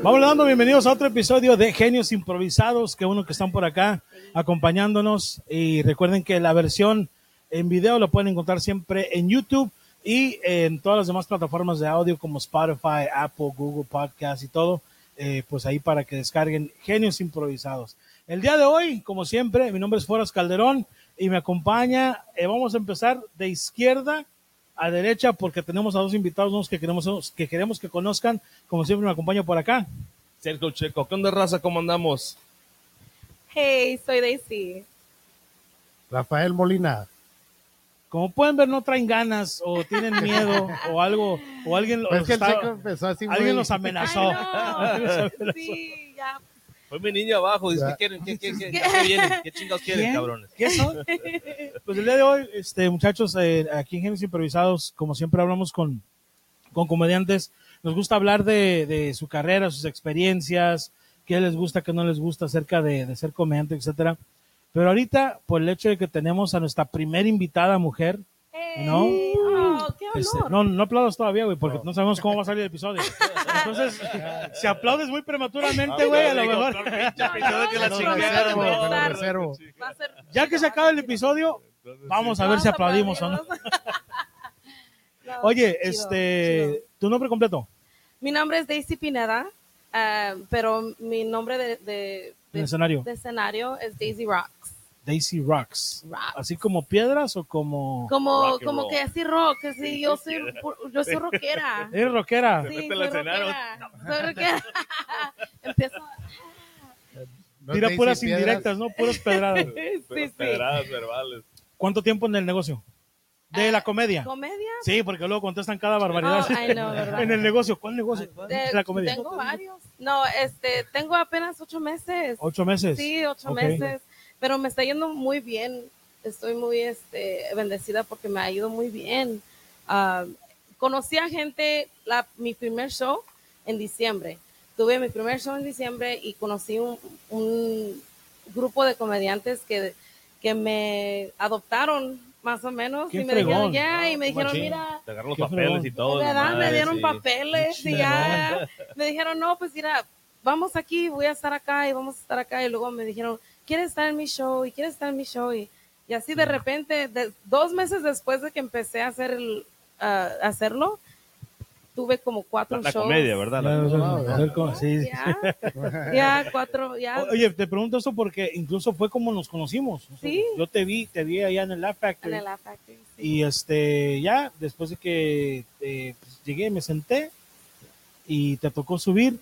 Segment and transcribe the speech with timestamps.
[0.00, 4.02] Vamos dando bienvenidos a otro episodio de Genios Improvisados, que uno que están por acá
[4.32, 5.42] acompañándonos.
[5.50, 7.08] Y recuerden que la versión
[7.50, 9.70] en video lo pueden encontrar siempre en YouTube
[10.04, 14.80] y en todas las demás plataformas de audio como Spotify, Apple, Google Podcast y todo.
[15.20, 17.96] eh, pues ahí para que descarguen Genios Improvisados.
[18.28, 20.86] El día de hoy, como siempre, mi nombre es Foras Calderón
[21.18, 22.22] y me acompaña.
[22.36, 24.24] eh, vamos a empezar de izquierda
[24.78, 28.40] a derecha porque tenemos a dos invitados nuevos que queremos que queremos que conozcan.
[28.68, 29.86] Como siempre me acompaña por acá.
[30.40, 31.58] Sergio Checo, ¿qué onda raza?
[31.58, 32.38] ¿Cómo andamos?
[33.50, 34.84] Hey, soy Daisy.
[36.10, 37.06] Rafael Molina.
[38.08, 42.22] Como pueden ver, no traen ganas o tienen miedo o algo o alguien los, Pues
[42.22, 43.36] es que el está- chico empezó así muy...
[43.36, 44.30] alguien los amenazó.
[44.30, 44.34] Ay,
[45.02, 45.22] Alguien los no.
[45.40, 45.52] amenazó.
[45.54, 46.40] Sí, ya.
[46.88, 47.84] Fue mi niño abajo, dice.
[47.90, 48.24] ¿qué quieren?
[48.24, 49.30] ¿Qué, qué, qué, qué vienen?
[49.42, 50.14] ¿Qué chingados quieren, ¿Quién?
[50.14, 50.50] cabrones?
[50.56, 50.96] ¿Qué son?
[51.84, 55.72] Pues el día de hoy, este, muchachos, eh, aquí en Genios Improvisados, como siempre hablamos
[55.72, 56.02] con,
[56.72, 57.50] con comediantes,
[57.82, 60.92] nos gusta hablar de, de su carrera, sus experiencias,
[61.24, 64.18] qué les gusta, qué no les gusta acerca de, de ser comediante, etcétera.
[64.72, 68.18] Pero ahorita, por el hecho de que tenemos a nuestra primera invitada mujer,
[68.52, 68.84] Hey.
[68.86, 69.06] ¿No?
[69.96, 70.50] Qué este, honor.
[70.50, 71.92] no, no aplaudas todavía, güey, porque no.
[71.92, 73.02] sabemos cómo va a salir el episodio.
[73.64, 74.00] Entonces,
[74.54, 76.74] si aplaudes muy prematuramente, güey, a lo mejor.
[79.34, 79.52] no.
[80.32, 81.62] Ya que se acabe el episodio,
[82.06, 83.42] vamos a ver si aplaudimos o no.
[85.24, 87.68] No, Oye, este, tu nombre completo,
[88.18, 89.46] Mi nombre es Daisy Pineda,
[89.92, 94.77] ah, pero mi nombre de, de, en el escenario, de escenario es Daisy Rocks.
[95.04, 96.04] Daisy Rocks.
[96.08, 96.22] Rocks.
[96.36, 98.06] Así como piedras o como...
[98.08, 98.90] Como, como roll.
[98.90, 100.38] que así rock, así yo soy,
[100.92, 101.88] yo soy rockera.
[101.94, 102.62] ¿Eres rockera?
[102.68, 103.90] Sí, repente soy rockera.
[104.06, 104.64] Soy rockera.
[105.62, 105.96] Empiezo.
[107.60, 108.40] No Tira puras piedras.
[108.40, 108.88] indirectas, ¿no?
[108.90, 109.64] Puras pedradas.
[109.64, 110.32] Sí, sí.
[110.36, 111.44] Pedradas verbales.
[111.76, 112.82] ¿Cuánto tiempo en el negocio?
[113.50, 114.24] De la comedia.
[114.24, 114.68] ¿Comedia?
[114.82, 116.46] Sí, porque luego contestan cada barbaridad.
[116.50, 117.22] Oh, I know, ¿verdad?
[117.22, 117.78] en el negocio.
[117.78, 118.26] ¿Cuál negocio?
[118.46, 119.14] De- la comedia.
[119.14, 119.82] Tengo varios.
[119.98, 122.36] No, este, tengo apenas ocho meses.
[122.40, 122.98] Ocho meses.
[122.98, 123.56] Sí, ocho Ok.
[123.56, 124.02] meses.
[124.40, 125.82] Pero me está yendo muy bien.
[126.24, 129.42] Estoy muy este, bendecida porque me ha ido muy bien.
[129.86, 130.24] Ah,
[130.78, 133.20] conocí a gente, la, mi primer show
[133.66, 134.38] en diciembre.
[134.76, 136.98] Tuve mi primer show en diciembre y conocí un,
[137.30, 138.02] un
[138.54, 139.94] grupo de comediantes que,
[140.40, 143.12] que me adoptaron más o menos.
[143.12, 144.62] Y me dijeron, ya, y me dijeron, Machín.
[144.62, 145.86] mira, Te agarran los Qué papeles fregón.
[145.86, 146.54] y todo.
[146.56, 147.02] me dieron sí.
[147.02, 148.68] papeles y ya.
[148.94, 150.04] Me dijeron, no, pues mira,
[150.42, 152.64] vamos aquí, voy a estar acá y vamos a estar acá.
[152.64, 154.64] Y luego me dijeron, ¿quieres estar en mi show?
[154.64, 155.52] Y quieres estar en mi show.
[155.52, 155.68] Y,
[156.08, 159.64] y así de repente, de- dos meses después de que empecé a hacer el,
[160.00, 160.98] a hacerlo,
[161.94, 163.04] tuve como cuatro La, la shows.
[163.04, 163.62] comedia, ¿verdad?
[163.62, 164.36] La-
[166.14, 166.48] Ya, sí.
[166.52, 167.24] Cuatro, ya.
[167.30, 170.04] Oye, te pregunto esto porque incluso fue como nos conocimos.
[170.06, 170.44] O sea, Sí.
[170.56, 172.32] Yo te vi, te vi allá en el Laugh Factory.
[172.32, 173.22] en el Laugh Factory, sí.
[173.22, 177.30] Y este, ya, después de que eh, pues, llegué, me senté
[178.26, 179.38] y te tocó subir.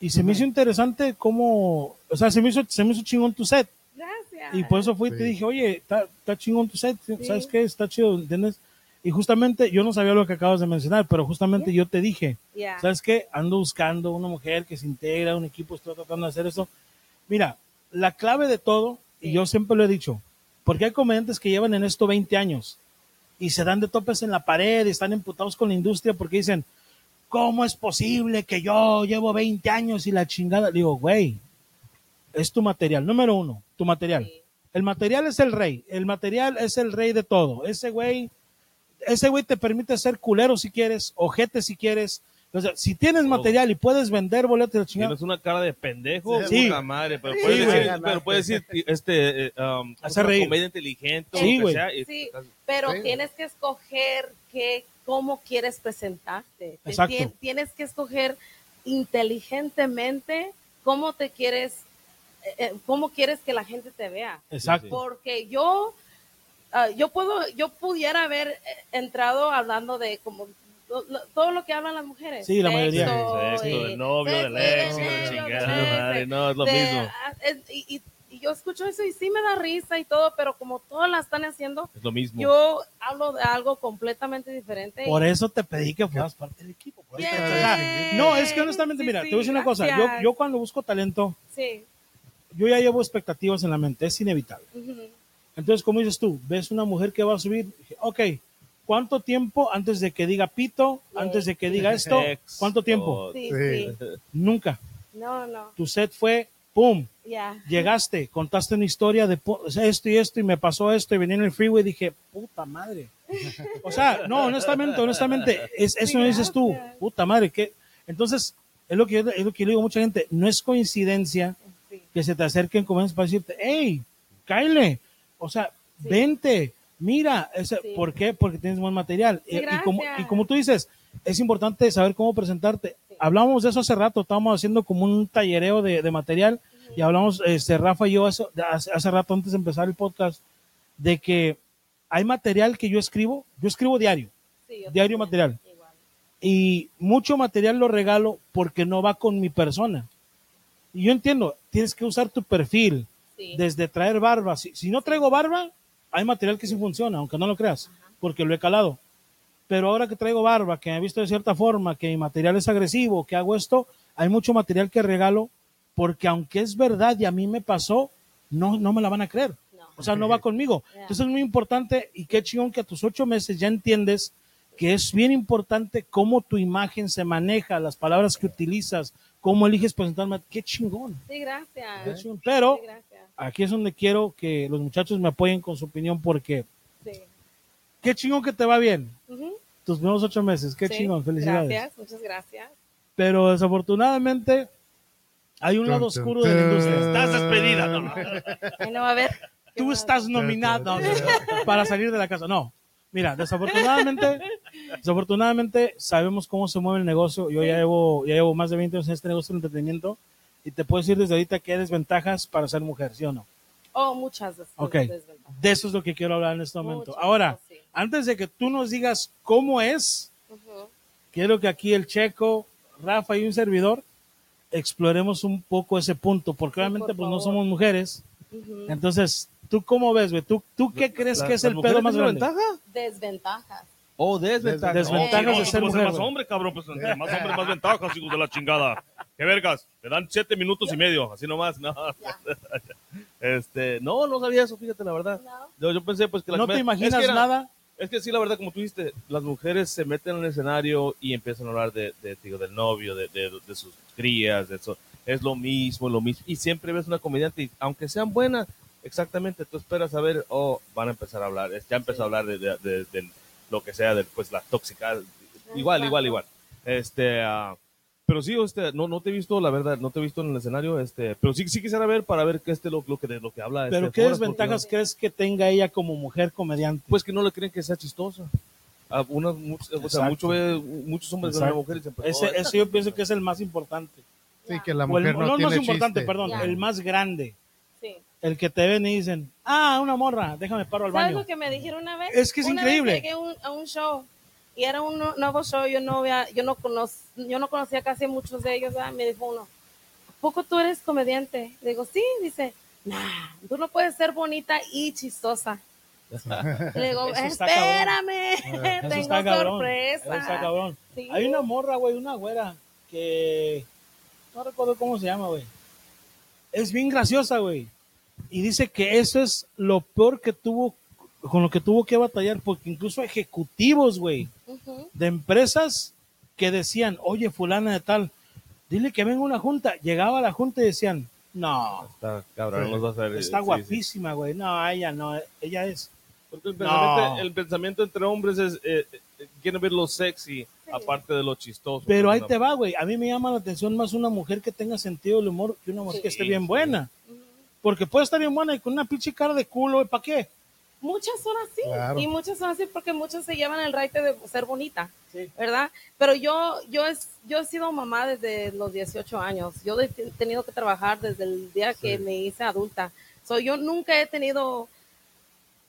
[0.00, 3.32] Y se me hizo interesante cómo, o sea, se me hizo, se me hizo chingón
[3.32, 3.68] tu set.
[3.94, 4.54] Gracias.
[4.54, 5.24] Y por eso fui y te Sí.
[5.24, 6.96] dije, oye, está, chingón tu set,
[7.26, 7.48] ¿sabes Sí.
[7.50, 7.62] qué?
[7.62, 8.58] Está chido, ¿entiendes?
[9.02, 12.36] Y justamente yo no sabía lo que acabas de mencionar, pero justamente yo te dije,
[12.54, 12.78] Ya.
[12.80, 13.26] ¿sabes qué?
[13.32, 16.68] Ando buscando una mujer que se integra a un equipo, estoy tratando de hacer eso.
[17.28, 17.56] Mira,
[17.90, 19.32] la clave de todo, y Sí.
[19.32, 20.20] yo siempre lo he dicho,
[20.64, 22.76] porque hay comediantes que llevan en esto 20 años
[23.38, 26.38] y se dan de topes en la pared y están emputados con la industria porque
[26.38, 26.64] dicen,
[27.28, 30.70] ¿cómo es posible que yo llevo 20 años y la chingada?
[30.70, 31.38] Digo, güey,
[32.32, 34.24] es tu material, número uno, tu material.
[34.26, 34.42] Sí.
[34.72, 37.64] El material es el rey, el material es el rey de todo.
[37.64, 38.28] Ese güey,
[39.06, 42.22] ese güey te permite ser culero si quieres, ojete si quieres.
[42.52, 45.60] O sea, si tienes material y puedes vender boletos de la chingada, Tienes una cara
[45.60, 46.64] de pendejo, Sí.
[46.64, 47.78] puta madre, pero Sí, puedes güey.
[47.84, 50.44] decir, pero puedes decir, este, eh, um, ¿cómo Hacer reír.
[50.44, 53.02] comedia inteligente, Sí, que sea, y Sí, estás- pero Sí.
[53.02, 56.78] tienes que escoger que, cómo quieres presentarte.
[56.84, 57.32] Exacto.
[57.40, 58.36] Tienes que escoger
[58.84, 60.52] inteligentemente
[60.84, 61.72] cómo te quieres,
[62.44, 64.40] eh, eh, cómo quieres que la gente te vea.
[64.50, 64.88] exacto.
[64.90, 65.94] Porque yo,
[66.72, 68.58] ah, yo puedo, yo pudiera haber eh,
[68.92, 70.46] entrado hablando de como
[70.88, 72.46] lo- lo- todo lo que hablan las mujeres.
[72.46, 73.06] Sí, la mayoría.
[73.08, 77.00] Sexo, del novio, del ex, de chingada madre, no, es lo de- mismo.
[77.24, 78.02] ah, es- y,
[78.36, 81.18] y- yo escucho eso y sí me da risa y todo, pero como todas la
[81.20, 82.40] están haciendo, Es lo mismo.
[82.40, 85.04] yo hablo de algo completamente diferente.
[85.06, 87.02] Por eso te pedí que fueras parte del equipo.
[87.18, 88.12] Yeah.
[88.14, 89.86] no, es que honestamente, Sí, mira, sí, te voy a decir una cosa.
[89.96, 91.84] Yo, yo cuando busco talento, Sí.
[92.54, 94.66] yo ya llevo expectativas en la mente, es inevitable.
[95.56, 98.20] Entonces, como dices tú, ves una mujer que va a subir, dije, ok,
[98.84, 101.16] ¿cuánto tiempo antes de que diga pito, Sí.
[101.18, 102.20] antes de que diga esto?
[102.58, 103.32] ¿Cuánto tiempo?
[103.32, 103.88] sí.
[104.32, 104.78] Nunca.
[105.14, 105.70] No, no.
[105.74, 107.06] Tu set fue pum,
[107.70, 109.38] llegaste, contaste una historia de
[109.82, 112.66] esto y esto y me pasó esto y venía en el freeway y dije, puta
[112.66, 113.08] madre.
[113.82, 117.72] O sea, no, honestamente, honestamente, es, eso no dices tú, puta madre, que
[118.06, 118.54] entonces
[118.90, 121.56] es lo que yo, es lo que yo digo a mucha gente, no es coincidencia
[121.88, 122.02] Sí.
[122.12, 124.02] que se te acerquen como es para decirte, hey,
[124.44, 124.98] Kyle,
[125.38, 125.70] o sea,
[126.00, 127.92] vente, mira, ese- Sí.
[127.96, 128.34] ¿por qué?
[128.34, 129.40] Porque tienes buen material.
[129.48, 130.88] Sí, y, y como, y como tú dices,
[131.24, 132.96] es importante saber cómo presentarte.
[133.18, 136.60] Hablamos de eso hace rato, estábamos haciendo como un tallereo de, de material
[136.96, 140.40] y hablamos, este, Rafa y yo hace, hace, rato antes de empezar el podcast,
[140.98, 141.56] de que
[142.08, 144.28] hay material que yo escribo, yo escribo diario,
[144.68, 145.90] Sí, yo diario también, material igual.
[146.40, 150.06] y mucho material lo regalo porque no va con mi persona.
[150.94, 153.54] Y yo entiendo, tienes que usar tu perfil, Sí.
[153.58, 154.56] desde traer barba.
[154.56, 155.70] Si, si no traigo barba,
[156.10, 158.98] hay material que sí funciona, aunque no lo creas, porque lo he calado.
[159.66, 162.56] Pero ahora que traigo barba, que me he visto de cierta forma, que mi material
[162.56, 165.50] es agresivo, que hago esto, hay mucho material que regalo
[165.94, 168.10] porque aunque es verdad y a mí me pasó,
[168.50, 169.54] no, no me la van a creer.
[169.76, 169.84] No.
[169.96, 170.84] O sea, no va conmigo.
[170.92, 171.02] Yeah.
[171.02, 174.32] Entonces es muy importante y qué chingón que a tus ocho meses ya entiendes
[174.76, 179.94] que es bien importante cómo tu imagen se maneja, las palabras que utilizas, cómo eliges
[179.94, 180.38] presentarme.
[180.50, 181.16] Qué chingón.
[181.28, 182.04] Sí, gracias.
[182.04, 182.40] Qué chingón.
[182.44, 183.22] Pero Sí, gracias.
[183.38, 186.66] aquí es donde quiero que los muchachos me apoyen con su opinión porque
[187.04, 187.22] Sí.
[188.06, 189.10] Qué chingón que te va bien.
[189.28, 189.54] Ujú.
[189.84, 191.68] Tus primeros ocho meses, qué Sí, chingón, felicidades.
[191.68, 192.70] Gracias, muchas gracias.
[193.14, 194.68] Pero desafortunadamente
[195.60, 196.96] hay un lado oscuro de la industria.
[196.98, 198.00] Estás despedida, no.
[198.92, 199.30] No va a ver.
[199.74, 200.98] Tú estás nominado
[201.64, 202.46] para salir de la casa.
[202.46, 202.72] No,
[203.12, 204.40] mira, desafortunadamente,
[204.96, 207.50] desafortunadamente sabemos cómo se mueve el negocio.
[207.50, 210.16] Yo ya llevo, ya llevo más de 20 años en este negocio de entretenimiento
[210.64, 213.46] y te puedo decir desde ahorita que hay desventajas para ser mujer, ¿sí o no?
[213.98, 215.60] Oh, muchas Ok, desventajas.
[215.62, 217.18] de eso es lo que quiero hablar en este momento.
[217.18, 217.76] Ahora, sí.
[217.94, 220.30] antes de que tú nos digas cómo es,
[221.32, 222.66] quiero que aquí el Checo,
[223.02, 224.04] Rafa y un servidor
[224.70, 228.22] exploremos un poco ese punto, porque Sí, obviamente por pues no somos mujeres.
[228.88, 230.42] Entonces, ¿tú cómo ves, güey?
[230.42, 232.32] ¿Tú, ¿Tú qué crees La- que es ¿las el pedo más grande?
[232.40, 232.78] ventaja?
[232.92, 233.84] Desventajas.
[234.18, 234.94] Oh, desventajas.
[234.94, 236.74] Desventajas No, de sí, ser a mujer, más hombre, cabrón.
[236.74, 239.02] Pues entre más hombres, más ventajas, hijos de la chingada.
[239.36, 239.86] Qué vergas.
[240.02, 241.78] Te dan siete minutos y medio, así nomás.
[241.80, 241.94] No.
[242.20, 242.38] Ya.
[243.40, 245.40] Este, no, no sabía eso, fíjate, la verdad.
[245.44, 245.68] No.
[245.78, 247.70] Yo, yo pensé, pues, que las ¿No te imaginas es que era- nada?
[247.98, 251.16] Es que sí, la verdad, como tú dijiste, las mujeres se meten en el escenario
[251.18, 254.76] y empiezan a hablar de, de, digo, del novio, de, de, de sus crías, de
[254.76, 254.98] eso.
[255.24, 256.44] Es lo mismo, lo mismo.
[256.46, 258.66] Y siempre ves una comediante, y aunque sean buenas,
[259.02, 261.70] exactamente, tú esperas a ver, oh, van a empezar a hablar.
[261.88, 263.30] Ya empezó a hablar de, de, de- de
[263.70, 265.14] lo que sea, de pues, la tóxica.
[265.74, 266.06] Igual, Exacto.
[266.06, 266.44] igual, igual.
[266.84, 267.76] Este, ah,
[268.26, 270.50] pero sí, este, no, no te he visto, la verdad, no te he visto en
[270.50, 273.26] el escenario, este, pero sí, sí quisiera ver para ver qué este lo, lo que
[273.28, 273.86] de lo que habla.
[273.88, 277.04] ¿Pero este, qué Forrest, desventajas no- crees que tenga ella como mujer comediante?
[277.08, 278.44] pues que no le creen que sea chistosa.
[279.08, 280.48] A unas, muchos, o sea, mucho
[281.06, 281.74] muchos hombres ven a Exacto.
[281.74, 284.20] una mujer y dicen, pues, Ese, "Oh, ese yo pienso que es el más importante.
[284.68, 286.26] Sí, que la O el, mujer no no, el tiene más importante, chiste.
[286.26, 286.62] perdón, Ya.
[286.64, 287.54] el más grande.
[288.00, 288.16] Sí.
[288.42, 291.38] El que te ven y dicen, ah, una morra, déjame paro al ¿Sabes baño.
[291.38, 292.30] lo que me dijeron una vez?
[292.34, 293.12] Es que es Una increíble.
[293.12, 294.24] Vez llegué un, a un show
[294.76, 298.02] y era un nu- nuevo show, yo no había, yo no conoc, yo no conocía
[298.02, 299.12] casi muchos de ellos, ¿verdad?
[299.12, 301.74] me dijo uno, ¿a poco tú eres comediante?
[301.82, 302.74] Le digo, sí, dice,
[303.04, 305.80] nah, tú no puedes ser bonita y chistosa.
[306.94, 308.56] Le digo, espérame,
[309.08, 309.24] tengo
[309.62, 310.24] sorpresa.
[311.14, 311.28] Sí.
[311.32, 312.74] Hay una morra, güey, una güera
[313.10, 313.84] que
[314.54, 315.64] no recuerdo cómo se llama, güey.
[316.72, 317.86] Es bien graciosa, güey.
[318.50, 320.94] Y dice que eso es lo peor que tuvo,
[321.40, 324.48] con lo que tuvo que batallar, porque incluso ejecutivos, güey,
[325.12, 326.12] De empresas
[326.56, 328.30] que decían, oye, fulana de tal,
[328.88, 329.94] dile que venga una junta.
[330.02, 333.36] Llegaba a la junta y decían, no, Está cabrón, nos vas a ver.
[333.38, 333.66] está sí, sí.
[333.66, 334.54] guapísima, güey.
[334.54, 336.10] No, ella no, ella es.
[336.50, 336.84] Porque el No.
[336.84, 339.06] pensamiento, el pensamiento entre hombres es, eh,
[339.38, 342.04] eh, quieren ver lo sexy, aparte de lo chistoso.
[342.06, 342.94] Pero ahí Una- te va, güey.
[342.98, 345.90] A mí me llama la atención más una mujer que tenga sentido del humor que
[345.90, 346.66] una mujer que esté bien sí.
[346.68, 347.08] buena.
[347.82, 350.48] Porque puede estar bien buena y con una pinche cara de culo, ¿para qué?
[351.06, 352.18] Muchas son así, Claro.
[352.18, 355.48] y muchas son así porque muchas se llevan el raite de ser bonita, Sí.
[355.56, 355.90] ¿verdad?
[356.18, 359.74] Pero yo, yo, es, yo he sido mamá desde los 18 años.
[359.84, 363.12] Yo he te- tenido que trabajar desde el día que me hice adulta.
[363.46, 364.88] So, yo nunca he tenido,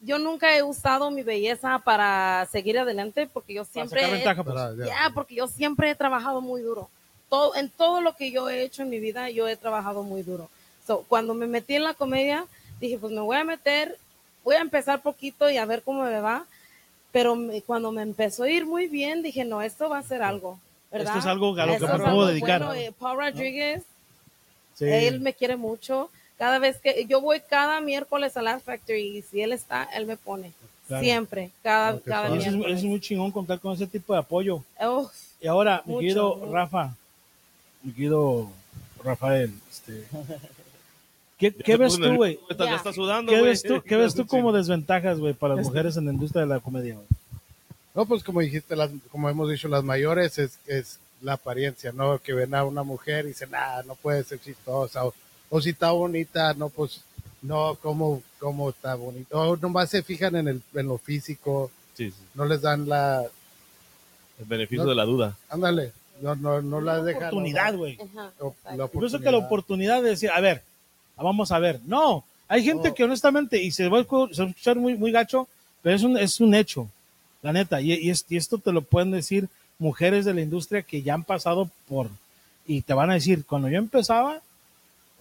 [0.02, 4.44] yo nunca he usado mi belleza para seguir adelante porque yo Para siempre, he- ventaja,
[4.44, 4.54] pues.
[4.56, 4.86] Para- ya.
[4.86, 6.90] ya, porque yo siempre he trabajado muy duro.
[7.30, 10.22] Todo, en todo lo que yo he hecho en mi vida, yo he trabajado muy
[10.22, 10.50] duro.
[10.86, 12.46] So, cuando me metí en la comedia,
[12.80, 13.98] dije, pues me voy a meter,
[14.48, 16.46] voy a empezar poquito y a ver cómo me va.
[17.12, 20.22] Pero me- cuando me empezó a ir muy bien, dije, no, esto va a ser
[20.24, 20.58] algo.
[20.90, 21.08] ¿verdad?
[21.18, 22.64] Esto es algo a lo que me puedo dedicar.
[22.66, 22.74] bueno.
[22.82, 23.84] Eh, Paul Rodríguez,
[24.76, 24.86] Sí.
[24.86, 26.10] él me quiere mucho.
[26.38, 30.06] Cada vez que yo voy cada miércoles a la Factory y si él está, él
[30.06, 30.54] me pone.
[30.88, 31.04] Claro.
[31.04, 32.68] Siempre, cada, cada es, miércoles.
[32.68, 34.64] eso es muy chingón contar con ese tipo de apoyo.
[34.80, 35.12] Uf,
[35.42, 36.50] Y ahora, mi Mucho, querido.
[36.54, 36.96] Rafa,
[37.84, 38.50] mi querido
[39.04, 40.06] Rafael, este,
[41.38, 42.40] ¿Qué, qué ves tú, güey?
[42.50, 42.76] Está, Ya.
[42.76, 43.52] está sudando, ¿Qué güey.
[43.52, 46.48] ves tú, qué ves tú como desventajas, güey, para las mujeres en la industria de
[46.48, 46.96] la comedia?
[46.96, 47.06] güey?
[47.94, 52.20] No, pues como dijiste, las, como hemos dicho, las mayores es, es la apariencia, ¿no?
[52.20, 55.06] Que ven a una mujer y dicen, ah, no puede ser chistosa.
[55.06, 55.14] O,
[55.50, 57.02] o si está bonita, no, pues,
[57.42, 59.36] no, ¿cómo, cómo está bonita?
[59.38, 62.18] O nomás se fijan en, el, en lo físico, Sí, sí.
[62.36, 63.24] no les dan la,
[64.40, 64.90] El beneficio No.
[64.90, 65.36] de la duda.
[65.50, 65.92] ándale,
[66.22, 67.24] no, no, no las dejan.
[67.30, 67.98] Oportunidad, güey.
[68.00, 68.70] Ajá, O- exacto.
[68.72, 70.62] la Yo pienso que la oportunidad de decir, a ver,
[71.24, 71.80] vamos a ver.
[71.86, 72.96] No, hay gente No.
[72.96, 75.48] que honestamente, y se va a escuchar muy, muy gacho,
[75.82, 76.88] pero es un, es un hecho,
[77.42, 77.82] la neta.
[77.82, 79.48] Y, y es- y esto te lo pueden decir
[79.80, 82.10] mujeres de la industria que ya han pasado por,
[82.66, 84.42] y te van a decir, cuando yo empezaba,